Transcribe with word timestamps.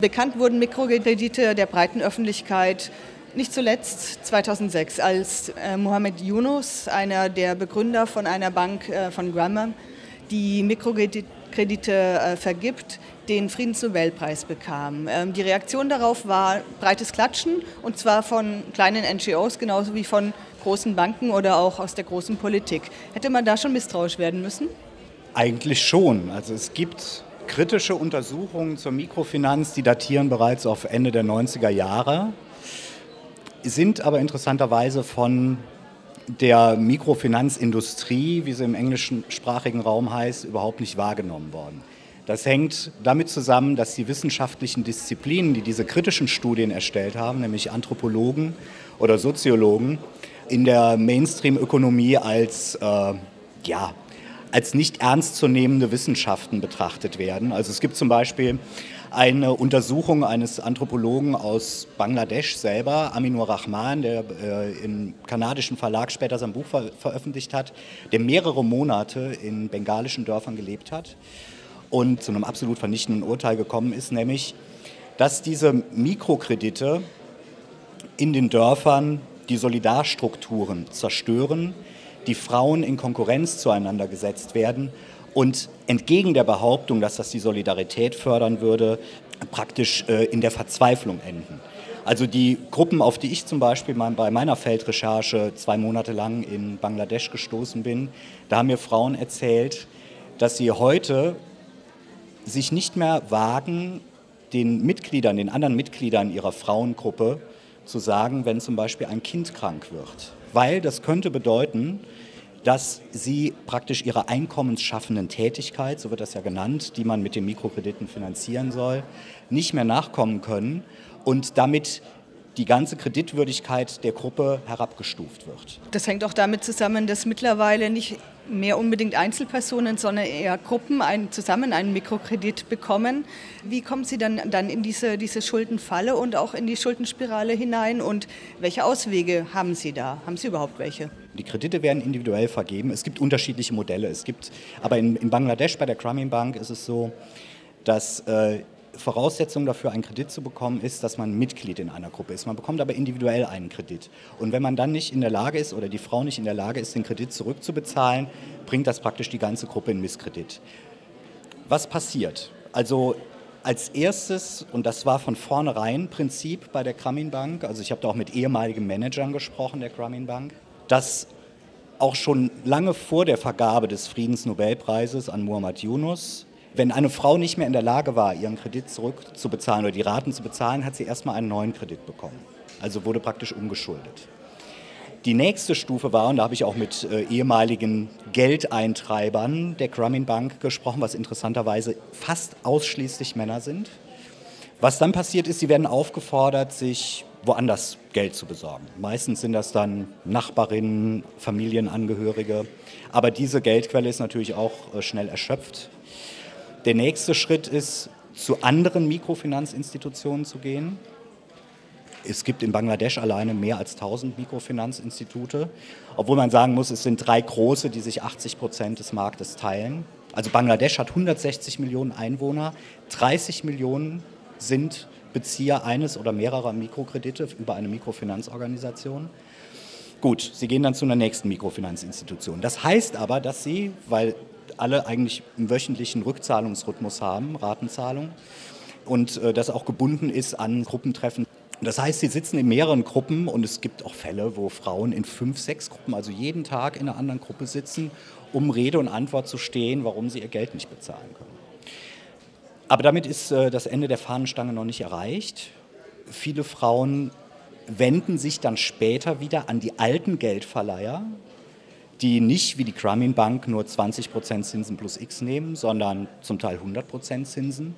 Bekannt 0.00 0.38
wurden 0.38 0.58
Mikrokredite 0.58 1.54
der 1.54 1.64
breiten 1.64 2.02
Öffentlichkeit 2.02 2.90
nicht 3.34 3.52
zuletzt 3.52 4.26
2006, 4.26 5.00
als 5.00 5.50
äh, 5.50 5.76
Mohamed 5.76 6.20
Yunus, 6.20 6.86
einer 6.86 7.28
der 7.30 7.54
Begründer 7.54 8.06
von 8.06 8.26
einer 8.26 8.50
Bank 8.50 8.88
äh, 8.88 9.10
von 9.10 9.32
Grammar, 9.32 9.68
die 10.30 10.62
Mikrokredite 10.62 11.92
äh, 11.92 12.36
vergibt, 12.36 12.98
den 13.28 13.48
Friedensnobelpreis 13.48 14.44
bekam. 14.44 15.08
Ähm, 15.08 15.32
die 15.32 15.42
Reaktion 15.42 15.88
darauf 15.88 16.26
war 16.28 16.60
breites 16.80 17.12
Klatschen 17.12 17.62
und 17.82 17.98
zwar 17.98 18.22
von 18.22 18.62
kleinen 18.74 19.04
NGOs 19.16 19.58
genauso 19.58 19.94
wie 19.94 20.04
von 20.04 20.34
großen 20.62 20.94
Banken 20.94 21.30
oder 21.30 21.56
auch 21.56 21.78
aus 21.78 21.94
der 21.94 22.04
großen 22.04 22.36
Politik. 22.36 22.82
Hätte 23.14 23.30
man 23.30 23.44
da 23.46 23.56
schon 23.56 23.72
misstrauisch 23.72 24.18
werden 24.18 24.42
müssen? 24.42 24.68
Eigentlich 25.32 25.82
schon. 25.82 26.30
Also 26.30 26.54
es 26.54 26.72
gibt 26.72 27.22
kritische 27.46 27.94
Untersuchungen 27.94 28.76
zur 28.76 28.92
Mikrofinanz, 28.92 29.72
die 29.74 29.82
datieren 29.82 30.28
bereits 30.28 30.66
auf 30.66 30.84
Ende 30.84 31.12
der 31.12 31.24
90er 31.24 31.70
Jahre 31.70 32.32
sind 33.68 34.00
aber 34.00 34.20
interessanterweise 34.20 35.02
von 35.02 35.58
der 36.28 36.76
Mikrofinanzindustrie, 36.76 38.44
wie 38.44 38.52
sie 38.52 38.64
im 38.64 38.74
englischsprachigen 38.74 39.80
Raum 39.80 40.12
heißt, 40.12 40.44
überhaupt 40.44 40.80
nicht 40.80 40.96
wahrgenommen 40.96 41.52
worden. 41.52 41.82
Das 42.26 42.44
hängt 42.44 42.90
damit 43.04 43.28
zusammen, 43.28 43.76
dass 43.76 43.94
die 43.94 44.08
wissenschaftlichen 44.08 44.82
Disziplinen, 44.82 45.54
die 45.54 45.62
diese 45.62 45.84
kritischen 45.84 46.26
Studien 46.26 46.72
erstellt 46.72 47.14
haben, 47.14 47.40
nämlich 47.40 47.70
Anthropologen 47.70 48.54
oder 48.98 49.18
Soziologen, 49.18 49.98
in 50.48 50.64
der 50.64 50.96
Mainstream-Ökonomie 50.96 52.16
als, 52.18 52.74
äh, 52.76 53.14
ja, 53.64 53.94
als 54.56 54.72
nicht 54.72 55.02
ernstzunehmende 55.02 55.92
Wissenschaften 55.92 56.62
betrachtet 56.62 57.18
werden. 57.18 57.52
Also 57.52 57.70
es 57.70 57.78
gibt 57.78 57.94
zum 57.94 58.08
Beispiel 58.08 58.58
eine 59.10 59.52
Untersuchung 59.52 60.24
eines 60.24 60.60
Anthropologen 60.60 61.34
aus 61.34 61.86
Bangladesch 61.98 62.56
selber, 62.56 63.14
Aminur 63.14 63.50
Rahman, 63.50 64.00
der 64.00 64.24
äh, 64.42 64.72
im 64.82 65.12
kanadischen 65.26 65.76
Verlag 65.76 66.10
später 66.10 66.38
sein 66.38 66.54
Buch 66.54 66.64
ver 66.64 66.90
veröffentlicht 66.98 67.52
hat, 67.52 67.74
der 68.12 68.20
mehrere 68.20 68.64
Monate 68.64 69.36
in 69.42 69.68
bengalischen 69.68 70.24
Dörfern 70.24 70.56
gelebt 70.56 70.90
hat 70.90 71.16
und 71.90 72.22
zu 72.22 72.32
einem 72.32 72.42
absolut 72.42 72.78
vernichtenden 72.78 73.24
Urteil 73.24 73.58
gekommen 73.58 73.92
ist, 73.92 74.10
nämlich, 74.10 74.54
dass 75.18 75.42
diese 75.42 75.74
Mikrokredite 75.92 77.02
in 78.16 78.32
den 78.32 78.48
Dörfern 78.48 79.20
die 79.50 79.58
Solidarstrukturen 79.58 80.86
zerstören, 80.90 81.74
die 82.26 82.34
Frauen 82.34 82.82
in 82.82 82.96
Konkurrenz 82.96 83.58
zueinander 83.58 84.08
gesetzt 84.08 84.54
werden 84.54 84.90
und 85.34 85.68
entgegen 85.86 86.34
der 86.34 86.44
Behauptung, 86.44 87.00
dass 87.00 87.16
das 87.16 87.30
die 87.30 87.38
Solidarität 87.38 88.14
fördern 88.14 88.60
würde, 88.60 88.98
praktisch 89.50 90.04
äh, 90.08 90.24
in 90.24 90.40
der 90.40 90.50
Verzweiflung 90.50 91.20
enden. 91.26 91.60
Also 92.06 92.26
die 92.26 92.56
Gruppen, 92.70 93.02
auf 93.02 93.18
die 93.18 93.32
ich 93.32 93.46
zum 93.46 93.58
Beispiel 93.58 93.94
bei 93.94 94.30
meiner 94.30 94.54
Feldrecherche 94.54 95.52
zwei 95.56 95.76
Monate 95.76 96.12
lang 96.12 96.44
in 96.44 96.78
Bangladesch 96.78 97.30
gestoßen 97.30 97.82
bin, 97.82 98.08
da 98.48 98.58
haben 98.58 98.68
mir 98.68 98.78
Frauen 98.78 99.16
erzählt, 99.16 99.88
dass 100.38 100.56
sie 100.56 100.70
heute 100.70 101.34
sich 102.44 102.70
nicht 102.70 102.96
mehr 102.96 103.22
wagen, 103.28 104.00
den 104.52 104.86
Mitgliedern, 104.86 105.36
den 105.36 105.48
anderen 105.48 105.74
Mitgliedern 105.74 106.32
ihrer 106.32 106.52
Frauengruppe 106.52 107.40
zu 107.84 107.98
sagen, 107.98 108.44
wenn 108.44 108.60
zum 108.60 108.76
Beispiel 108.76 109.08
ein 109.08 109.22
Kind 109.22 109.52
krank 109.52 109.88
wird. 109.90 110.32
Weil 110.56 110.80
das 110.80 111.02
könnte 111.02 111.30
bedeuten, 111.30 112.00
dass 112.64 113.02
sie 113.10 113.52
praktisch 113.66 114.06
ihrer 114.06 114.30
einkommensschaffenden 114.30 115.28
Tätigkeit, 115.28 116.00
so 116.00 116.08
wird 116.08 116.22
das 116.22 116.32
ja 116.32 116.40
genannt, 116.40 116.96
die 116.96 117.04
man 117.04 117.22
mit 117.22 117.34
den 117.34 117.44
Mikrokrediten 117.44 118.08
finanzieren 118.08 118.72
soll, 118.72 119.02
nicht 119.50 119.74
mehr 119.74 119.84
nachkommen 119.84 120.40
können 120.40 120.82
und 121.26 121.58
damit 121.58 122.00
die 122.56 122.64
ganze 122.64 122.96
Kreditwürdigkeit 122.96 124.02
der 124.02 124.12
Gruppe 124.12 124.60
herabgestuft 124.66 125.46
wird. 125.46 125.80
Das 125.90 126.06
hängt 126.06 126.24
auch 126.24 126.32
damit 126.32 126.64
zusammen, 126.64 127.06
dass 127.06 127.26
mittlerweile 127.26 127.90
nicht 127.90 128.18
mehr 128.48 128.78
unbedingt 128.78 129.14
Einzelpersonen, 129.14 129.96
sondern 129.98 130.24
eher 130.24 130.56
Gruppen 130.58 131.02
ein, 131.02 131.32
zusammen 131.32 131.72
einen 131.72 131.92
Mikrokredit 131.92 132.68
bekommen. 132.68 133.24
Wie 133.64 133.80
kommen 133.80 134.04
Sie 134.04 134.18
dann, 134.18 134.40
dann 134.50 134.70
in 134.70 134.82
diese, 134.82 135.18
diese 135.18 135.42
Schuldenfalle 135.42 136.16
und 136.16 136.36
auch 136.36 136.54
in 136.54 136.66
die 136.66 136.76
Schuldenspirale 136.76 137.52
hinein 137.52 138.00
und 138.00 138.28
welche 138.60 138.84
Auswege 138.84 139.46
haben 139.52 139.74
Sie 139.74 139.92
da? 139.92 140.22
Haben 140.26 140.36
Sie 140.36 140.48
überhaupt 140.48 140.78
welche? 140.78 141.10
Die 141.34 141.42
Kredite 141.42 141.82
werden 141.82 142.02
individuell 142.02 142.48
vergeben. 142.48 142.90
Es 142.90 143.02
gibt 143.02 143.20
unterschiedliche 143.20 143.74
Modelle. 143.74 144.08
Es 144.08 144.24
gibt, 144.24 144.50
aber 144.80 144.98
in, 144.98 145.16
in 145.16 145.28
Bangladesch 145.28 145.76
bei 145.76 145.86
der 145.86 145.96
Grameen 145.96 146.30
Bank 146.30 146.56
ist 146.56 146.70
es 146.70 146.86
so, 146.86 147.12
dass 147.84 148.20
äh, 148.20 148.60
Voraussetzung 148.96 149.66
dafür, 149.66 149.92
einen 149.92 150.02
Kredit 150.02 150.30
zu 150.30 150.42
bekommen, 150.42 150.80
ist, 150.80 151.02
dass 151.02 151.18
man 151.18 151.32
Mitglied 151.32 151.78
in 151.78 151.90
einer 151.90 152.10
Gruppe 152.10 152.32
ist. 152.32 152.46
Man 152.46 152.56
bekommt 152.56 152.80
aber 152.80 152.94
individuell 152.94 153.44
einen 153.44 153.68
Kredit. 153.68 154.10
Und 154.38 154.52
wenn 154.52 154.62
man 154.62 154.76
dann 154.76 154.92
nicht 154.92 155.12
in 155.12 155.20
der 155.20 155.30
Lage 155.30 155.58
ist 155.58 155.72
oder 155.72 155.88
die 155.88 155.98
Frau 155.98 156.24
nicht 156.24 156.38
in 156.38 156.44
der 156.44 156.54
Lage 156.54 156.80
ist, 156.80 156.94
den 156.94 157.02
Kredit 157.02 157.32
zurückzubezahlen, 157.32 158.26
bringt 158.66 158.86
das 158.86 159.00
praktisch 159.00 159.28
die 159.28 159.38
ganze 159.38 159.66
Gruppe 159.66 159.90
in 159.90 160.00
Misskredit. 160.00 160.60
Was 161.68 161.86
passiert? 161.86 162.50
Also 162.72 163.16
als 163.62 163.88
erstes, 163.88 164.64
und 164.72 164.86
das 164.86 165.06
war 165.06 165.18
von 165.18 165.34
vornherein 165.34 166.08
Prinzip 166.08 166.70
bei 166.72 166.82
der 166.84 166.94
Grameen 166.94 167.30
Bank, 167.30 167.64
also 167.64 167.82
ich 167.82 167.90
habe 167.90 168.00
da 168.00 168.08
auch 168.08 168.14
mit 168.14 168.34
ehemaligen 168.34 168.86
Managern 168.86 169.32
gesprochen 169.32 169.80
der 169.80 169.90
Grameen 169.90 170.26
Bank, 170.26 170.54
dass 170.86 171.26
auch 171.98 172.14
schon 172.14 172.50
lange 172.64 172.94
vor 172.94 173.24
der 173.24 173.38
Vergabe 173.38 173.88
des 173.88 174.06
Friedensnobelpreises 174.06 175.28
an 175.28 175.42
Muhammad 175.42 175.82
Yunus 175.82 176.46
wenn 176.76 176.92
eine 176.92 177.10
Frau 177.10 177.38
nicht 177.38 177.56
mehr 177.58 177.66
in 177.66 177.72
der 177.72 177.82
Lage 177.82 178.16
war, 178.16 178.34
ihren 178.34 178.56
Kredit 178.56 178.90
zurückzubezahlen 178.90 179.84
oder 179.84 179.92
die 179.92 180.02
Raten 180.02 180.32
zu 180.32 180.42
bezahlen, 180.42 180.84
hat 180.84 180.94
sie 180.94 181.04
erstmal 181.04 181.36
einen 181.36 181.48
neuen 181.48 181.72
Kredit 181.72 182.04
bekommen. 182.06 182.38
Also 182.80 183.04
wurde 183.04 183.20
praktisch 183.20 183.52
umgeschuldet. 183.52 184.28
Die 185.24 185.34
nächste 185.34 185.74
Stufe 185.74 186.12
war, 186.12 186.28
und 186.28 186.36
da 186.36 186.44
habe 186.44 186.54
ich 186.54 186.62
auch 186.62 186.76
mit 186.76 187.02
äh, 187.10 187.22
ehemaligen 187.22 188.08
Geldeintreibern 188.32 189.76
der 189.76 189.88
Grameen 189.88 190.24
Bank 190.24 190.60
gesprochen, 190.60 191.00
was 191.00 191.14
interessanterweise 191.14 191.96
fast 192.12 192.54
ausschließlich 192.62 193.34
Männer 193.34 193.60
sind. 193.60 193.90
Was 194.80 194.98
dann 194.98 195.12
passiert 195.12 195.48
ist, 195.48 195.58
sie 195.58 195.68
werden 195.68 195.86
aufgefordert, 195.86 196.72
sich 196.72 197.24
woanders 197.42 197.96
Geld 198.12 198.34
zu 198.34 198.46
besorgen. 198.46 198.86
Meistens 198.98 199.40
sind 199.40 199.52
das 199.52 199.72
dann 199.72 200.08
Nachbarinnen, 200.24 201.24
Familienangehörige. 201.38 202.66
Aber 203.10 203.30
diese 203.30 203.60
Geldquelle 203.60 204.08
ist 204.08 204.20
natürlich 204.20 204.54
auch 204.54 204.94
äh, 204.94 205.02
schnell 205.02 205.28
erschöpft. 205.28 205.88
Der 206.86 206.94
nächste 206.94 207.34
Schritt 207.34 207.66
ist, 207.66 208.10
zu 208.32 208.62
anderen 208.62 209.08
Mikrofinanzinstitutionen 209.08 210.44
zu 210.44 210.58
gehen. 210.58 210.98
Es 212.24 212.44
gibt 212.44 212.62
in 212.62 212.70
Bangladesch 212.70 213.18
alleine 213.18 213.54
mehr 213.54 213.78
als 213.78 213.94
1000 213.94 214.38
Mikrofinanzinstitute, 214.38 215.68
obwohl 216.16 216.36
man 216.36 216.50
sagen 216.50 216.74
muss, 216.74 216.90
es 216.90 217.02
sind 217.02 217.26
drei 217.26 217.40
große, 217.40 217.90
die 217.90 218.00
sich 218.00 218.22
80 218.22 218.58
Prozent 218.58 218.98
des 219.00 219.12
Marktes 219.12 219.56
teilen. 219.56 220.04
Also 220.32 220.50
Bangladesch 220.50 221.00
hat 221.00 221.10
160 221.10 221.80
Millionen 221.80 222.12
Einwohner, 222.12 222.72
30 223.10 223.64
Millionen 223.64 224.22
sind 224.58 225.08
Bezieher 225.32 225.84
eines 225.84 226.16
oder 226.16 226.32
mehrerer 226.32 226.72
Mikrokredite 226.72 227.48
über 227.58 227.74
eine 227.74 227.88
Mikrofinanzorganisation. 227.88 229.28
Gut, 230.20 230.50
Sie 230.54 230.68
gehen 230.68 230.82
dann 230.82 230.94
zu 230.94 231.04
einer 231.04 231.16
nächsten 231.16 231.48
Mikrofinanzinstitution. 231.48 232.60
Das 232.60 232.84
heißt 232.84 233.16
aber, 233.16 233.40
dass 233.40 233.62
Sie, 233.62 233.92
weil 234.08 234.34
alle 234.78 235.06
eigentlich 235.06 235.42
einen 235.56 235.70
wöchentlichen 235.70 236.22
Rückzahlungsrhythmus 236.22 237.20
haben, 237.20 237.56
Ratenzahlung, 237.56 238.30
und 239.04 239.36
äh, 239.38 239.52
das 239.52 239.70
auch 239.70 239.84
gebunden 239.84 240.30
ist 240.30 240.54
an 240.54 240.84
Gruppentreffen. 240.84 241.46
Das 241.82 241.98
heißt, 241.98 242.20
sie 242.20 242.28
sitzen 242.28 242.58
in 242.58 242.68
mehreren 242.68 243.04
Gruppen 243.04 243.48
und 243.48 243.64
es 243.64 243.80
gibt 243.80 244.04
auch 244.04 244.14
Fälle, 244.14 244.56
wo 244.56 244.68
Frauen 244.68 245.12
in 245.12 245.24
fünf, 245.24 245.58
sechs 245.58 245.90
Gruppen, 245.90 246.14
also 246.14 246.30
jeden 246.30 246.64
Tag 246.64 246.96
in 246.96 247.08
einer 247.08 247.18
anderen 247.18 247.40
Gruppe 247.40 247.66
sitzen, 247.66 248.10
um 248.52 248.70
Rede 248.70 248.98
und 248.98 249.08
Antwort 249.08 249.46
zu 249.46 249.58
stehen, 249.58 250.04
warum 250.04 250.30
sie 250.30 250.40
ihr 250.40 250.48
Geld 250.48 250.74
nicht 250.74 250.88
bezahlen 250.88 251.34
können. 251.36 251.50
Aber 252.88 253.02
damit 253.02 253.26
ist 253.26 253.50
äh, 253.50 253.70
das 253.70 253.86
Ende 253.86 254.08
der 254.08 254.18
Fahnenstange 254.18 254.72
noch 254.72 254.84
nicht 254.84 255.00
erreicht. 255.00 255.70
Viele 256.30 256.64
Frauen 256.64 257.30
wenden 257.86 258.38
sich 258.38 258.60
dann 258.60 258.76
später 258.76 259.40
wieder 259.40 259.68
an 259.68 259.80
die 259.80 259.98
alten 259.98 260.38
Geldverleiher, 260.38 261.24
die 262.20 262.40
nicht 262.40 262.78
wie 262.78 262.84
die 262.84 262.94
Grameen 262.94 263.34
Bank 263.34 263.68
nur 263.68 263.82
20% 263.82 264.62
Zinsen 264.62 264.96
plus 264.96 265.16
X 265.20 265.42
nehmen, 265.42 265.76
sondern 265.76 266.28
zum 266.40 266.58
Teil 266.58 266.78
100% 266.78 267.44
Zinsen. 267.44 267.94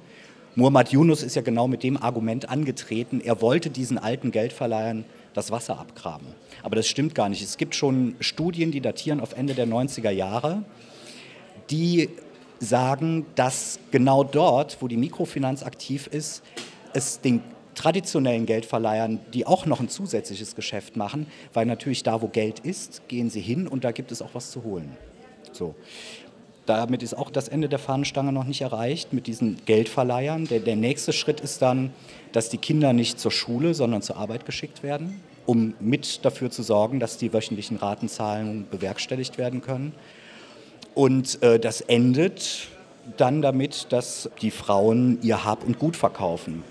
Muhammad 0.55 0.91
Yunus 0.91 1.23
ist 1.23 1.37
ja 1.37 1.43
genau 1.43 1.69
mit 1.69 1.83
dem 1.83 1.97
Argument 1.97 2.49
angetreten, 2.49 3.21
er 3.21 3.41
wollte 3.41 3.71
diesen 3.71 3.97
alten 3.97 4.33
Geldverleihern 4.33 5.05
das 5.35 5.53
Wasser 5.53 5.79
abgraben. 5.79 6.27
Aber 6.65 6.75
das 6.75 6.89
stimmt 6.89 7.15
gar 7.15 7.29
nicht. 7.29 7.43
Es 7.43 7.59
gibt 7.59 7.77
schon 7.77 8.17
Studien, 8.19 8.73
die 8.73 8.81
datieren 8.81 9.21
auf 9.21 9.35
Ende 9.35 9.55
der 9.55 9.69
90er 9.69 10.11
Jahre, 10.11 10.65
die 11.71 12.09
sagen, 12.59 13.25
dass 13.37 13.79
genau 13.93 14.25
dort, 14.25 14.79
wo 14.81 14.89
die 14.89 14.97
Mikrofinanz 14.97 15.63
aktiv 15.63 16.09
ist, 16.09 16.43
es 16.93 17.21
den 17.21 17.43
traditionellen 17.79 18.45
Geldverleihern, 18.45 19.21
die 19.33 19.47
auch 19.47 19.65
noch 19.65 19.81
ein 19.81 19.89
zusätzliches 19.89 20.57
Geschäft 20.57 20.97
machen, 20.97 21.29
weil 21.53 21.65
natürlich 21.65 22.03
da, 22.03 22.21
wo 22.21 22.27
Geld 22.27 22.59
ist, 22.61 23.07
gehen 23.09 23.31
sie 23.31 23.41
hin 23.41 23.69
und 23.69 23.85
da 23.85 23.93
gibt 23.93 24.11
es 24.11 24.21
auch 24.21 24.31
was 24.35 24.51
zu 24.51 24.65
holen. 24.65 24.97
So. 25.53 25.75
Damit 26.67 27.03
ist 27.03 27.15
auch 27.17 27.31
das 27.31 27.49
Ende 27.49 27.69
der 27.69 27.79
Fahnenstange 27.79 28.31
noch 28.31 28.45
nicht 28.45 28.61
erreicht 28.61 29.15
mit 29.15 29.27
diesen 29.27 29.57
Geldverleihern. 29.65 30.47
Der, 30.49 30.61
der 30.61 30.77
nächste 30.77 31.15
Schritt 31.15 31.41
ist 31.41 31.63
dann, 31.63 31.95
dass 32.33 32.51
die 32.51 32.59
Kinder 32.59 32.93
nicht 32.93 33.19
zur 33.19 33.31
Schule, 33.31 33.73
sondern 33.73 34.03
zur 34.03 34.17
Arbeit 34.17 34.45
geschickt 34.45 34.83
werden, 34.83 35.23
um 35.47 35.73
mit 35.81 36.25
dafür 36.27 36.51
zu 36.51 36.63
sorgen, 36.63 37.01
dass 37.01 37.17
die 37.17 37.33
wöchentlichen 37.33 37.79
Ratenzahlungen 37.79 38.67
bewerkstelligt 38.71 39.39
werden 39.39 39.63
können. 39.63 39.95
Und 40.95 41.43
äh, 41.43 41.59
das 41.59 41.81
endet 41.81 42.69
dann 43.17 43.41
damit, 43.41 43.87
dass 43.91 44.29
die 44.43 44.51
Frauen 44.51 45.19
ihr 45.23 45.45
Hab 45.45 45.65
und 45.65 45.79
Gut 45.79 45.97
verkaufen. 45.97 46.65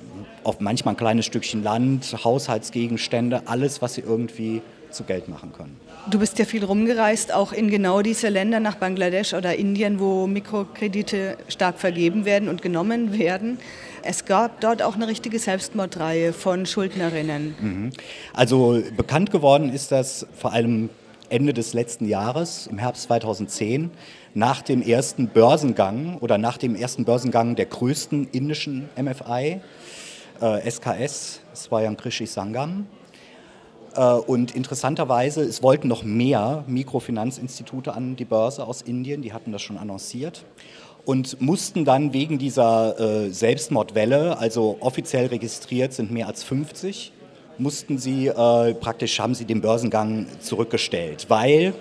Auf 0.48 0.62
manchmal 0.62 0.94
ein 0.94 0.98
kleines 0.98 1.26
Stückchen 1.26 1.62
Land, 1.62 2.16
Haushaltsgegenstände, 2.24 3.42
alles, 3.48 3.82
was 3.82 3.96
sie 3.96 4.02
irgendwie 4.02 4.62
zu 4.92 5.04
Geld 5.04 5.28
machen 5.28 5.52
können. 5.52 5.76
Du 6.10 6.20
bist 6.20 6.40
ja 6.40 6.46
viel 6.46 6.64
rumgereist, 6.64 7.34
auch 7.34 7.52
in 7.52 7.70
genau 7.70 8.02
diese 8.02 8.30
Länder 8.30 8.62
nach 8.62 8.76
Bangladesch 8.76 9.34
oder 9.34 9.58
Indien, 9.58 10.00
wo 10.00 10.26
Mikrokredite 10.26 11.36
stark 11.50 11.80
vergeben 11.80 12.24
werden 12.24 12.48
und 12.48 12.62
genommen 12.62 13.20
werden. 13.20 13.60
Es 14.04 14.24
gab 14.24 14.62
dort 14.62 14.82
auch 14.82 14.96
eine 14.96 15.10
richtige 15.10 15.38
Selbstmordreihe 15.38 16.32
von 16.32 16.66
Schuldnerinnen. 16.66 17.56
Mhm. 17.60 17.90
Also 18.32 18.82
bekannt 18.96 19.32
geworden 19.32 19.68
ist 19.68 19.92
das 19.92 20.28
vor 20.34 20.54
allem 20.54 20.90
Ende 21.28 21.54
des 21.54 21.74
letzten 21.74 22.08
Jahres, 22.08 22.68
im 22.68 22.78
Herbst 22.78 23.04
2010, 23.04 23.92
nach 24.34 24.62
dem 24.62 24.82
ersten 24.82 25.28
Börsengang 25.28 26.20
oder 26.22 26.38
nach 26.38 26.58
dem 26.58 26.74
ersten 26.74 27.04
Börsengang 27.04 27.58
der 27.58 27.66
größten 27.66 28.30
indischen 28.32 28.88
MFI, 28.96 29.60
äh, 30.42 30.70
SKS, 30.70 31.42
Swayam 31.56 31.98
Krishi 31.98 32.26
Sangam. 32.26 32.88
Äh, 33.96 34.02
und 34.02 34.56
interessanterweise, 34.56 35.42
es 35.42 35.64
wollten 35.64 35.88
noch 35.88 36.04
mehr 36.04 36.64
Mikrofinanzinstitute 36.68 37.94
an 37.94 38.16
die 38.16 38.26
Börse 38.26 38.66
aus 38.66 38.82
Indien, 38.82 39.22
die 39.22 39.34
hatten 39.34 39.52
das 39.52 39.62
schon 39.62 39.78
annonciert 39.78 40.46
und 41.08 41.40
mussten 41.40 41.86
dann 41.86 42.12
wegen 42.12 42.38
dieser 42.38 43.00
äh, 43.00 43.30
Selbstmordwelle, 43.30 44.38
also 44.40 44.76
offiziell 44.82 45.28
registriert 45.28 45.94
sind 45.94 46.12
mehr 46.12 46.28
als 46.28 46.44
50, 46.44 47.14
mussten 47.58 47.98
sie 47.98 48.28
äh, 48.28 48.74
praktisch, 48.74 49.18
haben 49.22 49.34
sie 49.34 49.46
den 49.46 49.62
Börsengang 49.62 50.28
zurückgestellt, 50.42 51.28
weil 51.30 51.74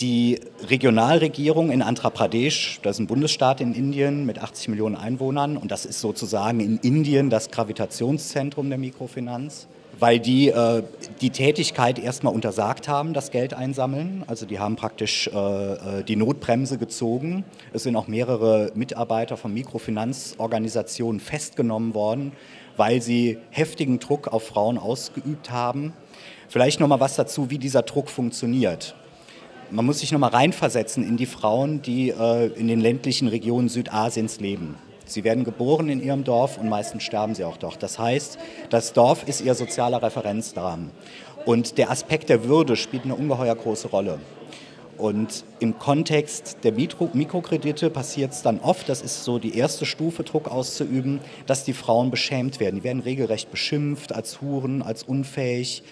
die 0.00 0.40
Regionalregierung 0.68 1.70
in 1.70 1.82
Andhra 1.82 2.10
Pradesh, 2.10 2.80
das 2.82 2.96
ist 2.96 3.00
ein 3.00 3.06
Bundesstaat 3.06 3.60
in 3.60 3.74
Indien 3.74 4.26
mit 4.26 4.38
80 4.38 4.68
Millionen 4.68 4.96
Einwohnern 4.96 5.56
und 5.56 5.70
das 5.70 5.84
ist 5.84 6.00
sozusagen 6.00 6.60
in 6.60 6.78
Indien 6.78 7.30
das 7.30 7.50
Gravitationszentrum 7.50 8.68
der 8.68 8.78
Mikrofinanz, 8.78 9.68
weil 9.98 10.18
die 10.18 10.48
äh, 10.48 10.82
die 11.20 11.30
Tätigkeit 11.30 11.98
erstmal 11.98 12.34
untersagt 12.34 12.88
haben, 12.88 13.12
das 13.12 13.30
Geld 13.30 13.54
einsammeln. 13.54 14.24
Also 14.26 14.46
die 14.46 14.58
haben 14.58 14.76
praktisch 14.76 15.28
äh, 15.28 15.38
äh, 15.38 16.04
die 16.04 16.16
Notbremse 16.16 16.78
gezogen. 16.78 17.44
Es 17.72 17.82
sind 17.82 17.96
auch 17.96 18.08
mehrere 18.08 18.72
Mitarbeiter 18.74 19.36
von 19.36 19.52
Mikrofinanzorganisationen 19.52 21.20
festgenommen 21.20 21.94
worden, 21.94 22.32
weil 22.76 23.02
sie 23.02 23.38
heftigen 23.50 23.98
Druck 23.98 24.28
auf 24.28 24.46
Frauen 24.46 24.78
ausgeübt 24.78 25.50
haben. 25.50 25.92
Vielleicht 26.48 26.80
noch 26.80 26.88
mal 26.88 27.00
was 27.00 27.16
dazu, 27.16 27.50
wie 27.50 27.58
dieser 27.58 27.82
Druck 27.82 28.10
funktioniert. 28.10 28.94
Man 29.72 29.86
muss 29.86 30.00
sich 30.00 30.12
noch 30.12 30.18
mal 30.18 30.28
reinversetzen 30.28 31.02
in 31.02 31.16
die 31.16 31.24
Frauen, 31.24 31.80
die 31.80 32.10
äh, 32.10 32.48
in 32.48 32.68
den 32.68 32.78
ländlichen 32.78 33.26
Regionen 33.26 33.70
Südasiens 33.70 34.38
leben. 34.38 34.74
Sie 35.06 35.24
werden 35.24 35.44
geboren 35.44 35.88
in 35.88 36.02
ihrem 36.02 36.24
Dorf 36.24 36.58
und 36.58 36.68
meistens 36.68 37.04
sterben 37.04 37.34
sie 37.34 37.44
auch 37.44 37.56
dort. 37.56 37.82
Das 37.82 37.98
heißt, 37.98 38.38
das 38.68 38.92
Dorf 38.92 39.26
ist 39.26 39.40
ihr 39.40 39.54
sozialer 39.54 40.02
Referenzrahmen. 40.02 40.90
Und 41.46 41.78
der 41.78 41.90
Aspekt 41.90 42.28
der 42.28 42.44
Würde 42.44 42.76
spielt 42.76 43.04
eine 43.04 43.14
ungeheuer 43.14 43.54
große 43.54 43.88
Rolle. 43.88 44.18
Und 44.98 45.42
im 45.58 45.78
Kontext 45.78 46.58
der 46.64 46.72
Mikro 46.72 47.08
Mikrokredite 47.14 47.88
passiert 47.88 48.32
es 48.32 48.42
dann 48.42 48.60
oft, 48.60 48.90
das 48.90 49.00
ist 49.00 49.24
so 49.24 49.38
die 49.38 49.56
erste 49.56 49.86
Stufe, 49.86 50.22
Druck 50.22 50.48
auszuüben, 50.48 51.20
dass 51.46 51.64
die 51.64 51.72
Frauen 51.72 52.10
beschämt 52.10 52.60
werden. 52.60 52.76
Die 52.76 52.84
werden 52.84 53.00
regelrecht 53.00 53.50
beschimpft 53.50 54.14
als 54.14 54.42
Huren, 54.42 54.82
als 54.82 55.02
unfähig 55.02 55.82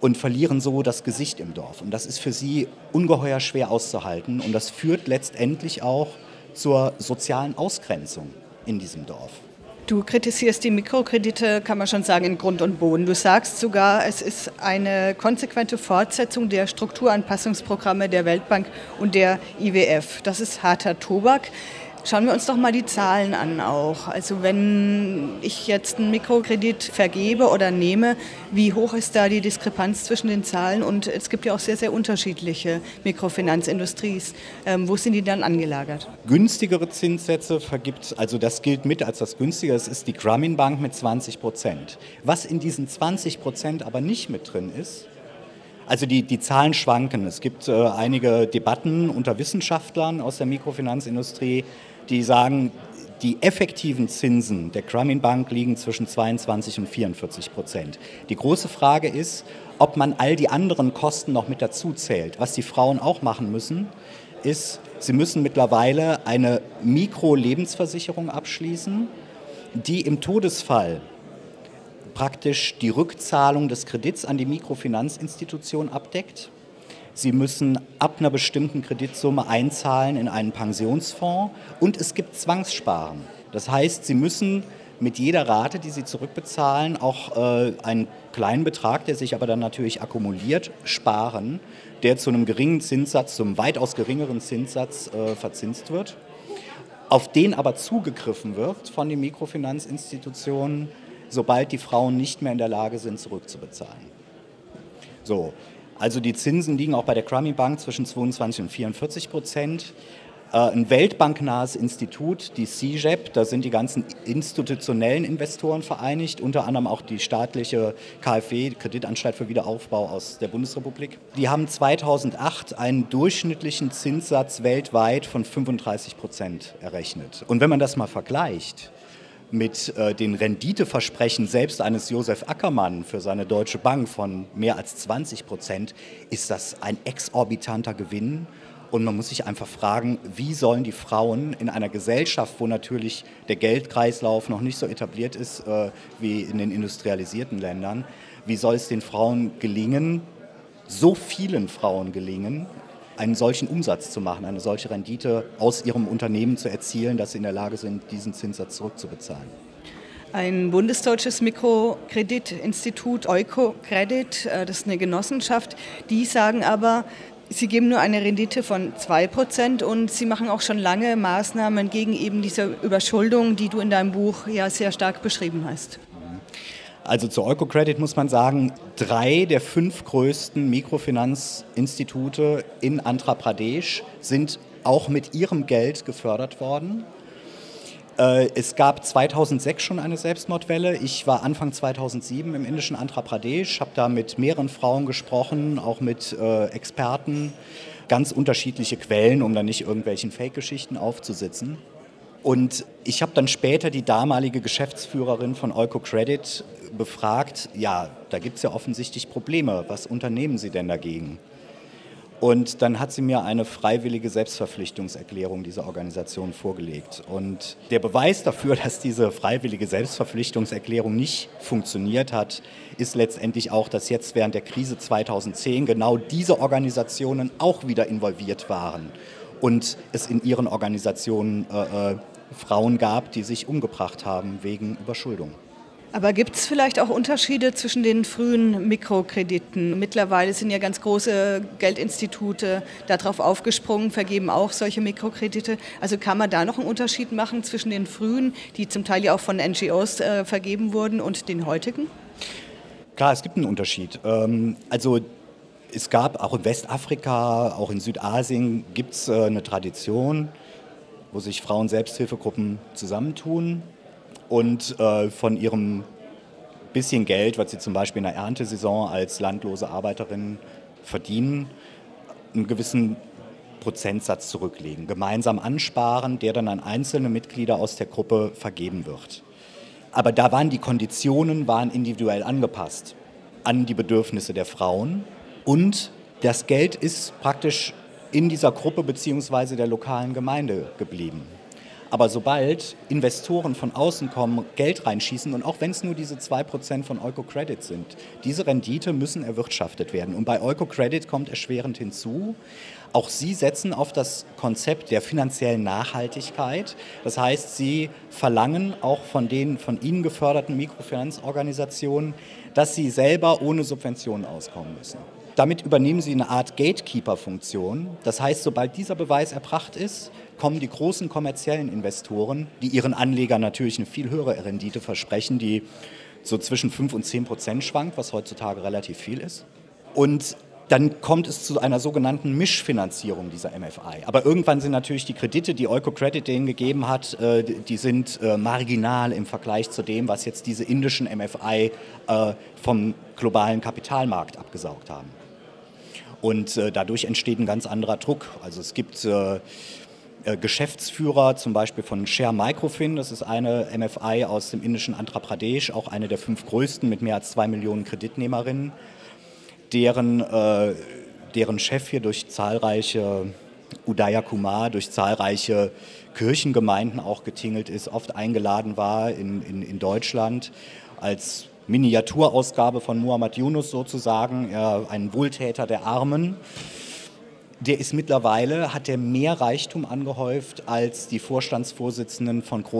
und 0.00 0.16
verlieren 0.16 0.60
so 0.60 0.82
das 0.82 1.04
Gesicht 1.04 1.40
im 1.40 1.54
Dorf. 1.54 1.82
Und 1.82 1.90
das 1.90 2.06
ist 2.06 2.18
für 2.18 2.32
sie 2.32 2.68
ungeheuer 2.92 3.40
schwer 3.40 3.70
auszuhalten. 3.70 4.40
Und 4.40 4.52
das 4.52 4.70
führt 4.70 5.08
letztendlich 5.08 5.82
auch 5.82 6.08
zur 6.54 6.94
sozialen 6.98 7.56
Ausgrenzung 7.56 8.30
in 8.66 8.78
diesem 8.78 9.06
Dorf. 9.06 9.30
Du 9.86 10.04
kritisierst 10.04 10.62
die 10.62 10.70
Mikrokredite, 10.70 11.60
kann 11.62 11.76
man 11.76 11.88
schon 11.88 12.04
sagen, 12.04 12.24
in 12.24 12.38
Grund 12.38 12.62
und 12.62 12.78
Boden. 12.78 13.06
Du 13.06 13.14
sagst 13.14 13.58
sogar, 13.58 14.06
es 14.06 14.22
ist 14.22 14.52
eine 14.60 15.16
konsequente 15.16 15.78
Fortsetzung 15.78 16.48
der 16.48 16.68
Strukturanpassungsprogramme 16.68 18.08
der 18.08 18.24
Weltbank 18.24 18.66
und 19.00 19.16
der 19.16 19.40
IWF. 19.58 20.22
Das 20.22 20.38
ist 20.38 20.62
harter 20.62 20.98
Tobak. 21.00 21.50
Schauen 22.04 22.24
wir 22.24 22.32
uns 22.32 22.46
doch 22.46 22.56
mal 22.56 22.72
die 22.72 22.86
Zahlen 22.86 23.34
an 23.34 23.60
auch. 23.60 24.08
Also 24.08 24.42
wenn 24.42 25.34
ich 25.42 25.66
jetzt 25.66 25.98
einen 25.98 26.10
Mikrokredit 26.10 26.82
vergebe 26.82 27.48
oder 27.48 27.70
nehme, 27.70 28.16
wie 28.50 28.72
hoch 28.72 28.94
ist 28.94 29.14
da 29.14 29.28
die 29.28 29.40
Diskrepanz 29.40 30.04
zwischen 30.04 30.28
den 30.28 30.42
Zahlen? 30.42 30.82
Und 30.82 31.06
es 31.06 31.28
gibt 31.28 31.44
ja 31.44 31.54
auch 31.54 31.58
sehr, 31.58 31.76
sehr 31.76 31.92
unterschiedliche 31.92 32.80
Mikrofinanzindustries. 33.04 34.34
Ähm, 34.64 34.88
wo 34.88 34.96
sind 34.96 35.12
die 35.12 35.22
dann 35.22 35.42
angelagert? 35.42 36.08
Günstigere 36.26 36.88
Zinssätze 36.88 37.60
vergibt, 37.60 38.14
also 38.16 38.38
das 38.38 38.62
gilt 38.62 38.86
mit 38.86 39.02
als 39.02 39.18
das 39.18 39.36
günstigere, 39.36 39.76
das 39.76 39.86
ist 39.86 40.06
die 40.06 40.14
Grameen 40.14 40.56
Bank 40.56 40.80
mit 40.80 40.94
20 40.94 41.38
Prozent. 41.38 41.98
Was 42.24 42.46
in 42.46 42.60
diesen 42.60 42.88
20 42.88 43.40
Prozent 43.40 43.82
aber 43.82 44.00
nicht 44.00 44.30
mit 44.30 44.52
drin 44.52 44.72
ist, 44.74 45.06
also 45.90 46.06
die, 46.06 46.22
die 46.22 46.38
Zahlen 46.38 46.72
schwanken. 46.72 47.26
Es 47.26 47.40
gibt 47.40 47.66
äh, 47.66 47.72
einige 47.72 48.46
Debatten 48.46 49.10
unter 49.10 49.38
Wissenschaftlern 49.38 50.20
aus 50.20 50.38
der 50.38 50.46
Mikrofinanzindustrie, 50.46 51.64
die 52.08 52.22
sagen, 52.22 52.72
die 53.22 53.36
effektiven 53.42 54.08
Zinsen 54.08 54.72
der 54.72 54.82
Grameen 54.82 55.20
Bank 55.20 55.50
liegen 55.50 55.76
zwischen 55.76 56.06
22 56.06 56.78
und 56.78 56.88
44 56.88 57.52
Prozent. 57.52 57.98
Die 58.28 58.36
große 58.36 58.68
Frage 58.68 59.08
ist, 59.08 59.44
ob 59.78 59.96
man 59.96 60.14
all 60.16 60.36
die 60.36 60.48
anderen 60.48 60.94
Kosten 60.94 61.32
noch 61.32 61.48
mit 61.48 61.60
dazu 61.60 61.92
zählt. 61.92 62.40
Was 62.40 62.54
die 62.54 62.62
Frauen 62.62 62.98
auch 62.98 63.22
machen 63.22 63.52
müssen, 63.52 63.88
ist, 64.42 64.80
sie 64.98 65.12
müssen 65.12 65.42
mittlerweile 65.42 66.26
eine 66.26 66.62
Mikro-Lebensversicherung 66.82 68.30
abschließen, 68.30 69.08
die 69.74 70.00
im 70.00 70.20
Todesfall 70.20 71.00
praktisch 72.14 72.76
die 72.80 72.88
Rückzahlung 72.88 73.68
des 73.68 73.86
Kredits 73.86 74.24
an 74.24 74.38
die 74.38 74.46
Mikrofinanzinstitution 74.46 75.90
abdeckt 75.90 76.50
Sie 77.14 77.32
müssen 77.32 77.78
ab 77.98 78.16
einer 78.18 78.30
bestimmten 78.30 78.82
Kreditsumme 78.82 79.46
einzahlen 79.46 80.16
in 80.16 80.28
einen 80.28 80.52
Pensionsfonds 80.52 81.52
und 81.80 81.96
es 81.96 82.14
gibt 82.14 82.36
Zwangssparen. 82.36 83.20
Das 83.52 83.68
heißt, 83.68 84.04
Sie 84.04 84.14
müssen 84.14 84.62
mit 85.00 85.18
jeder 85.18 85.48
Rate, 85.48 85.78
die 85.78 85.90
Sie 85.90 86.04
zurückbezahlen, 86.04 86.96
auch 86.96 87.36
äh, 87.36 87.72
einen 87.82 88.06
kleinen 88.32 88.64
Betrag, 88.64 89.06
der 89.06 89.16
sich 89.16 89.34
aber 89.34 89.46
dann 89.46 89.58
natürlich 89.58 90.02
akkumuliert, 90.02 90.70
sparen, 90.84 91.58
der 92.02 92.16
zu 92.16 92.30
einem 92.30 92.44
geringen 92.44 92.80
Zinssatz, 92.80 93.36
zum 93.36 93.58
weitaus 93.58 93.94
geringeren 93.94 94.40
Zinssatz 94.40 95.10
äh, 95.12 95.34
verzinst 95.34 95.90
wird, 95.90 96.16
auf 97.08 97.32
den 97.32 97.54
aber 97.54 97.74
zugegriffen 97.74 98.56
wird 98.56 98.88
von 98.88 99.08
den 99.08 99.20
Mikrofinanzinstitutionen, 99.20 100.88
sobald 101.28 101.72
die 101.72 101.78
Frauen 101.78 102.16
nicht 102.16 102.42
mehr 102.42 102.52
in 102.52 102.58
der 102.58 102.68
Lage 102.68 102.98
sind, 102.98 103.18
zurückzubezahlen. 103.18 104.20
So, 105.24 105.52
also 106.00 106.18
die 106.18 106.32
Zinsen 106.32 106.78
liegen 106.78 106.94
auch 106.94 107.04
bei 107.04 107.12
der 107.12 107.22
Crummy 107.22 107.52
Bank 107.52 107.78
zwischen 107.78 108.06
22 108.06 108.62
und 108.62 108.72
44 108.72 109.30
Prozent. 109.30 109.92
Äh, 110.50 110.56
ein 110.56 110.88
weltbanknahes 110.88 111.76
Institut, 111.76 112.52
die 112.56 112.64
CJEP, 112.64 113.34
da 113.34 113.44
sind 113.44 113.66
die 113.66 113.70
ganzen 113.70 114.06
institutionellen 114.24 115.24
Investoren 115.24 115.82
vereinigt, 115.82 116.40
unter 116.40 116.66
anderem 116.66 116.86
auch 116.86 117.02
die 117.02 117.18
staatliche 117.18 117.94
KfW, 118.22 118.70
Kreditanstalt 118.70 119.34
für 119.34 119.50
Wiederaufbau 119.50 120.08
aus 120.08 120.38
der 120.38 120.48
Bundesrepublik. 120.48 121.18
Die 121.36 121.50
haben 121.50 121.68
2008 121.68 122.78
einen 122.78 123.10
durchschnittlichen 123.10 123.90
Zinssatz 123.90 124.62
weltweit 124.62 125.26
von 125.26 125.44
35 125.44 126.16
Prozent 126.16 126.74
errechnet. 126.80 127.44
Und 127.46 127.60
wenn 127.60 127.68
man 127.68 127.78
das 127.78 127.98
mal 127.98 128.06
vergleicht, 128.06 128.90
mit 129.50 129.96
äh, 129.96 130.14
den 130.14 130.34
Renditeversprechen 130.34 131.46
selbst 131.46 131.80
eines 131.80 132.10
Josef 132.10 132.44
Ackermann 132.48 133.04
für 133.04 133.20
seine 133.20 133.46
Deutsche 133.46 133.78
Bank 133.78 134.08
von 134.08 134.46
mehr 134.54 134.76
als 134.76 134.96
20 134.96 135.46
Prozent, 135.46 135.94
ist 136.30 136.50
das 136.50 136.82
ein 136.82 136.98
exorbitanter 137.04 137.94
Gewinn. 137.94 138.46
Und 138.90 139.04
man 139.04 139.14
muss 139.14 139.28
sich 139.28 139.46
einfach 139.46 139.68
fragen, 139.68 140.18
wie 140.34 140.52
sollen 140.52 140.82
die 140.82 140.92
Frauen 140.92 141.52
in 141.54 141.68
einer 141.68 141.88
Gesellschaft, 141.88 142.54
wo 142.58 142.66
natürlich 142.66 143.24
der 143.48 143.56
Geldkreislauf 143.56 144.48
noch 144.48 144.60
nicht 144.60 144.78
so 144.78 144.86
etabliert 144.86 145.36
ist 145.36 145.60
äh, 145.66 145.90
wie 146.18 146.42
in 146.42 146.58
den 146.58 146.72
industrialisierten 146.72 147.58
Ländern, 147.58 148.04
wie 148.46 148.56
soll 148.56 148.74
es 148.74 148.88
den 148.88 149.00
Frauen 149.00 149.52
gelingen, 149.60 150.22
so 150.88 151.14
vielen 151.14 151.68
Frauen 151.68 152.10
gelingen, 152.10 152.66
einen 153.20 153.34
solchen 153.34 153.68
Umsatz 153.68 154.10
zu 154.10 154.20
machen, 154.20 154.46
eine 154.46 154.60
solche 154.60 154.90
Rendite 154.90 155.44
aus 155.58 155.84
ihrem 155.84 156.08
Unternehmen 156.08 156.56
zu 156.56 156.70
erzielen, 156.70 157.18
dass 157.18 157.32
sie 157.32 157.36
in 157.36 157.42
der 157.42 157.52
Lage 157.52 157.76
sind, 157.76 158.10
diesen 158.10 158.32
Zinssatz 158.32 158.76
zurückzubezahlen. 158.76 159.46
Ein 160.32 160.70
bundesdeutsches 160.70 161.42
Mikrokreditinstitut, 161.42 163.28
Eukocredit, 163.28 164.46
äh, 164.46 164.64
das 164.64 164.78
ist 164.78 164.86
eine 164.86 164.96
Genossenschaft, 164.96 165.76
die 166.08 166.24
sagen 166.24 166.64
aber, 166.64 167.04
Sie 167.52 167.66
geben 167.66 167.88
nur 167.88 167.98
eine 167.98 168.22
Rendite 168.22 168.62
von 168.62 168.92
2% 168.94 169.82
und 169.82 170.08
Sie 170.08 170.24
machen 170.24 170.48
auch 170.48 170.60
schon 170.60 170.78
lange 170.78 171.16
Maßnahmen 171.16 171.90
gegen 171.90 172.12
eben 172.12 172.42
diese 172.42 172.76
Überschuldung, 172.80 173.56
die 173.56 173.68
du 173.68 173.80
in 173.80 173.90
deinem 173.90 174.12
Buch 174.12 174.46
ja 174.46 174.70
sehr 174.70 174.92
stark 174.92 175.20
beschrieben 175.20 175.66
hast. 175.68 175.98
Also 177.04 177.28
zu 177.28 177.44
Eukocredit 177.44 177.98
muss 177.98 178.16
man 178.16 178.28
sagen, 178.28 178.72
drei 178.96 179.46
der 179.46 179.60
fünf 179.60 180.04
größten 180.04 180.68
Mikrofinanzinstitute 180.68 182.64
in 182.80 183.00
Andhra 183.00 183.34
Pradesh 183.34 184.02
sind 184.20 184.58
auch 184.84 185.08
mit 185.08 185.34
ihrem 185.34 185.66
Geld 185.66 186.04
gefördert 186.04 186.60
worden. 186.60 187.04
Äh, 188.18 188.50
es 188.54 188.74
gab 188.76 189.04
2006 189.04 189.82
schon 189.82 189.98
eine 189.98 190.18
Selbstmordwelle. 190.18 190.96
Ich 190.98 191.26
war 191.26 191.42
Anfang 191.42 191.72
2007 191.72 192.54
im 192.54 192.66
indischen 192.66 192.96
Andhra 192.96 193.22
Pradesh, 193.22 193.80
habe 193.80 193.92
da 193.94 194.08
mit 194.08 194.38
mehreren 194.38 194.68
Frauen 194.68 195.06
gesprochen, 195.06 195.78
auch 195.78 196.00
mit 196.00 196.36
äh, 196.38 196.66
Experten, 196.66 197.52
ganz 198.08 198.30
unterschiedliche 198.30 198.96
Quellen, 198.98 199.42
um 199.42 199.54
da 199.54 199.62
nicht 199.62 199.82
irgendwelchen 199.82 200.30
Fake-Geschichten 200.30 200.98
aufzusitzen. 200.98 201.78
Und 202.42 202.86
ich 203.04 203.22
habe 203.22 203.32
dann 203.34 203.48
später 203.48 203.90
die 203.90 204.02
damalige 204.02 204.60
Geschäftsführerin 204.60 205.54
von 205.54 205.72
Eukocredit 205.72 206.64
befragt, 206.96 207.68
ja, 207.74 208.10
da 208.30 208.38
gibt 208.38 208.56
es 208.56 208.62
ja 208.62 208.72
offensichtlich 208.72 209.30
Probleme, 209.30 209.84
was 209.88 210.06
unternehmen 210.06 210.58
Sie 210.58 210.70
denn 210.70 210.88
dagegen? 210.88 211.38
Und 212.40 212.80
dann 212.80 212.98
hat 212.98 213.12
sie 213.12 213.20
mir 213.20 213.44
eine 213.44 213.66
freiwillige 213.66 214.30
Selbstverpflichtungserklärung 214.30 215.62
dieser 215.62 215.86
Organisation 215.86 216.54
vorgelegt. 216.54 217.22
Und 217.28 217.76
der 217.90 217.98
Beweis 217.98 218.42
dafür, 218.42 218.76
dass 218.82 218.98
diese 218.98 219.30
freiwillige 219.30 219.86
Selbstverpflichtungserklärung 219.86 221.14
nicht 221.14 221.50
funktioniert 221.60 222.32
hat, 222.32 222.62
ist 222.96 223.14
letztendlich 223.14 223.70
auch, 223.70 223.90
dass 223.90 224.08
jetzt 224.08 224.34
während 224.34 224.54
der 224.54 224.62
Krise 224.62 224.96
2010 224.96 225.84
genau 225.84 226.16
diese 226.16 226.58
Organisationen 226.60 227.50
auch 227.58 227.86
wieder 227.86 228.06
involviert 228.06 228.70
waren 228.70 229.10
und 229.60 229.98
es 230.12 230.26
in 230.26 230.42
ihren 230.42 230.66
Organisationen 230.66 231.66
äh, 231.70 232.12
äh, 232.12 232.16
Frauen 232.56 232.98
gab, 232.98 233.32
die 233.32 233.42
sich 233.42 233.68
umgebracht 233.68 234.24
haben 234.24 234.58
wegen 234.62 234.96
Überschuldung. 235.00 235.54
Aber 236.12 236.32
gibt 236.32 236.56
es 236.56 236.66
vielleicht 236.66 236.98
auch 236.98 237.08
Unterschiede 237.08 237.72
zwischen 237.72 238.02
den 238.02 238.24
frühen 238.24 238.88
Mikrokrediten? 238.88 239.96
Mittlerweile 239.96 240.52
sind 240.52 240.70
ja 240.70 240.78
ganz 240.78 241.00
große 241.00 241.62
Geldinstitute 241.78 242.82
darauf 243.06 243.38
aufgesprungen, 243.38 244.10
vergeben 244.10 244.50
auch 244.50 244.72
solche 244.72 245.00
Mikrokredite. 245.00 245.78
Also 246.00 246.18
kann 246.18 246.36
man 246.36 246.50
da 246.50 246.64
noch 246.64 246.78
einen 246.78 246.88
Unterschied 246.88 247.30
machen 247.30 247.62
zwischen 247.62 247.90
den 247.90 248.06
frühen, 248.06 248.54
die 248.76 248.88
zum 248.88 249.04
Teil 249.04 249.22
ja 249.22 249.34
auch 249.34 249.40
von 249.40 249.58
NGOs 249.58 250.18
äh, 250.18 250.44
vergeben 250.44 250.92
wurden, 250.92 251.20
und 251.20 251.48
den 251.48 251.64
heutigen? 251.64 252.08
Klar, 253.14 253.32
es 253.32 253.42
gibt 253.42 253.56
einen 253.56 253.66
Unterschied. 253.66 254.18
Ähm, 254.24 254.76
also 254.88 255.20
es 255.94 256.10
gab 256.10 256.42
auch 256.42 256.54
in 256.54 256.64
Westafrika, 256.64 257.68
auch 257.76 257.90
in 257.90 258.00
Südasien 258.00 258.84
gibt 258.94 259.14
es 259.14 259.28
äh, 259.28 259.44
eine 259.44 259.62
Tradition, 259.62 260.48
wo 261.32 261.40
sich 261.40 261.62
Frauen-Selbsthilfegruppen 261.62 262.78
zusammentun 262.94 263.82
und 264.48 264.98
äh, 264.98 265.30
von 265.30 265.56
ihrem 265.56 266.04
bisschen 266.92 267.24
Geld, 267.24 267.58
was 267.58 267.70
sie 267.70 267.78
zum 267.78 267.92
Beispiel 267.92 268.18
in 268.20 268.24
der 268.24 268.34
Erntesaison 268.34 269.08
als 269.08 269.40
landlose 269.40 269.88
Arbeiterinnen 269.88 270.58
verdienen, 271.02 271.68
einen 272.54 272.66
gewissen 272.66 273.16
Prozentsatz 273.80 274.50
zurücklegen, 274.50 275.06
gemeinsam 275.06 275.58
ansparen, 275.58 276.38
der 276.38 276.52
dann 276.52 276.68
an 276.68 276.80
einzelne 276.80 277.28
Mitglieder 277.28 277.76
aus 277.76 277.96
der 277.96 278.06
Gruppe 278.06 278.52
vergeben 278.54 279.06
wird. 279.06 279.42
Aber 280.12 280.32
da 280.32 280.52
waren 280.52 280.70
die 280.70 280.78
Konditionen 280.78 281.68
waren 281.68 281.90
individuell 281.90 282.42
angepasst 282.42 283.14
an 283.62 283.86
die 283.86 283.94
Bedürfnisse 283.94 284.52
der 284.52 284.64
Frauen 284.64 285.24
und 285.64 286.10
das 286.40 286.66
Geld 286.66 286.94
ist 286.96 287.38
praktisch 287.40 287.92
in 288.32 288.48
dieser 288.48 288.72
Gruppe 288.72 289.02
bzw. 289.02 289.76
der 289.76 289.86
lokalen 289.86 290.34
Gemeinde 290.34 290.92
geblieben. 290.98 291.42
Aber 292.12 292.28
sobald 292.28 292.96
Investoren 293.08 293.76
von 293.76 293.94
außen 293.94 294.30
kommen, 294.30 294.64
Geld 294.74 295.06
reinschießen 295.06 295.54
und 295.54 295.64
auch 295.64 295.76
wenn 295.78 295.92
es 295.92 296.02
nur 296.02 296.14
diese 296.14 296.34
2% 296.34 297.04
von 297.04 297.20
Eukocredit 297.20 297.84
sind, 297.84 298.16
diese 298.42 298.66
Rendite 298.66 299.12
müssen 299.12 299.44
erwirtschaftet 299.44 300.12
werden. 300.12 300.34
Und 300.34 300.44
bei 300.44 300.60
Eukocredit 300.60 301.28
kommt 301.28 301.50
erschwerend 301.50 301.98
hinzu, 301.98 302.56
auch 303.12 303.28
sie 303.28 303.54
setzen 303.54 303.92
auf 303.92 304.12
das 304.12 304.44
Konzept 304.56 305.12
der 305.12 305.20
finanziellen 305.20 305.84
Nachhaltigkeit. 305.84 306.96
Das 307.22 307.38
heißt, 307.38 307.76
sie 307.76 308.10
verlangen 308.28 308.94
auch 309.02 309.22
von 309.22 309.48
den 309.48 309.78
von 309.78 310.00
ihnen 310.00 310.22
geförderten 310.22 310.76
Mikrofinanzorganisationen, 310.76 312.34
dass 312.74 312.94
sie 312.94 313.10
selber 313.10 313.62
ohne 313.62 313.84
Subventionen 313.84 314.46
auskommen 314.46 314.96
müssen. 314.96 315.18
Damit 315.60 315.82
übernehmen 315.82 316.22
sie 316.22 316.32
eine 316.32 316.48
Art 316.48 316.78
Gatekeeper-Funktion. 316.78 318.16
Das 318.24 318.40
heißt, 318.40 318.62
sobald 318.62 318.96
dieser 318.96 319.14
Beweis 319.14 319.52
erbracht 319.52 319.94
ist, 319.94 320.30
kommen 320.56 320.80
die 320.80 320.88
großen 320.88 321.28
kommerziellen 321.28 321.92
Investoren, 321.92 322.66
die 322.80 322.86
ihren 322.86 323.12
Anlegern 323.12 323.60
natürlich 323.60 323.98
eine 323.98 324.06
viel 324.06 324.30
höhere 324.30 324.64
Rendite 324.64 325.00
versprechen, 325.00 325.58
die 325.58 325.82
so 326.42 326.56
zwischen 326.56 326.90
5 326.90 327.12
und 327.12 327.26
10 327.26 327.44
Prozent 327.44 327.84
schwankt, 327.84 328.16
was 328.16 328.32
heutzutage 328.32 328.82
relativ 328.82 329.18
viel 329.18 329.38
ist. 329.38 329.66
Und 330.14 330.56
dann 330.88 331.20
kommt 331.20 331.46
es 331.46 331.66
zu 331.66 331.78
einer 331.78 332.00
sogenannten 332.00 332.56
Mischfinanzierung 332.56 333.50
dieser 333.50 333.78
MFI. 333.78 334.24
Aber 334.24 334.46
irgendwann 334.46 334.80
sind 334.80 334.92
natürlich 334.92 335.26
die 335.26 335.34
Kredite, 335.34 335.74
die 335.74 335.88
Eukocredit 335.88 336.48
denen 336.48 336.64
gegeben 336.64 337.06
hat, 337.06 337.38
äh, 337.38 337.62
die 337.64 337.98
sind 337.98 338.40
äh, 338.42 338.56
marginal 338.56 339.30
im 339.30 339.44
Vergleich 339.44 339.90
zu 339.90 340.02
dem, 340.02 340.26
was 340.26 340.46
jetzt 340.46 340.66
diese 340.66 340.84
indischen 340.84 341.28
MFI 341.28 341.92
äh, 342.28 342.54
vom 342.80 343.12
globalen 343.36 343.82
Kapitalmarkt 343.82 344.56
abgesaugt 344.56 345.10
haben. 345.10 345.28
Und 346.40 346.76
dadurch 346.76 347.26
entsteht 347.26 347.58
ein 347.58 347.66
ganz 347.66 347.86
anderer 347.86 348.16
Druck. 348.16 348.46
Also 348.62 348.80
es 348.80 348.94
gibt 348.94 349.24
äh, 349.24 349.60
Geschäftsführer 350.56 351.56
zum 351.56 351.74
Beispiel 351.74 352.02
von 352.02 352.26
Share 352.26 352.54
Microfin, 352.54 353.16
das 353.16 353.30
ist 353.30 353.42
eine 353.42 353.88
MFI 353.94 354.44
aus 354.44 354.70
dem 354.70 354.82
indischen 354.82 355.14
Andhra 355.14 355.38
Pradesh, 355.38 355.90
auch 355.90 356.08
eine 356.08 356.28
der 356.28 356.38
fünf 356.38 356.64
größten 356.64 357.08
mit 357.08 357.20
mehr 357.20 357.34
als 357.34 357.50
zwei 357.50 357.68
Millionen 357.68 358.04
Kreditnehmerinnen, 358.04 358.92
deren, 359.92 360.40
äh, 360.40 360.94
deren 361.54 361.78
Chef 361.78 362.08
hier 362.08 362.20
durch 362.20 362.48
zahlreiche 362.48 363.52
Udaya 364.06 364.42
Kumar 364.42 364.90
durch 364.90 365.10
zahlreiche 365.10 365.90
Kirchengemeinden 366.34 367.20
auch 367.20 367.44
getingelt 367.44 367.88
ist, 367.88 368.08
oft 368.08 368.36
eingeladen 368.36 368.96
war 368.96 369.30
in, 369.30 369.62
in, 369.62 369.82
in 369.82 369.98
Deutschland 369.98 370.72
als 371.20 371.66
Miniaturausgabe 371.90 373.00
von 373.00 373.18
Muhammad 373.18 373.56
Yunus 373.56 373.90
sozusagen, 373.90 374.72
ein 374.72 375.34
Wohltäter 375.34 375.88
der 375.88 376.06
Armen. 376.06 376.56
Der 377.80 377.98
ist 377.98 378.14
mittlerweile, 378.14 378.94
hat 378.94 379.08
er 379.08 379.18
mehr 379.18 379.60
Reichtum 379.60 380.04
angehäuft 380.04 380.84
als 380.86 381.26
die 381.26 381.40
Vorstandsvorsitzenden 381.40 382.62
von 382.62 382.84
großen 382.84 382.88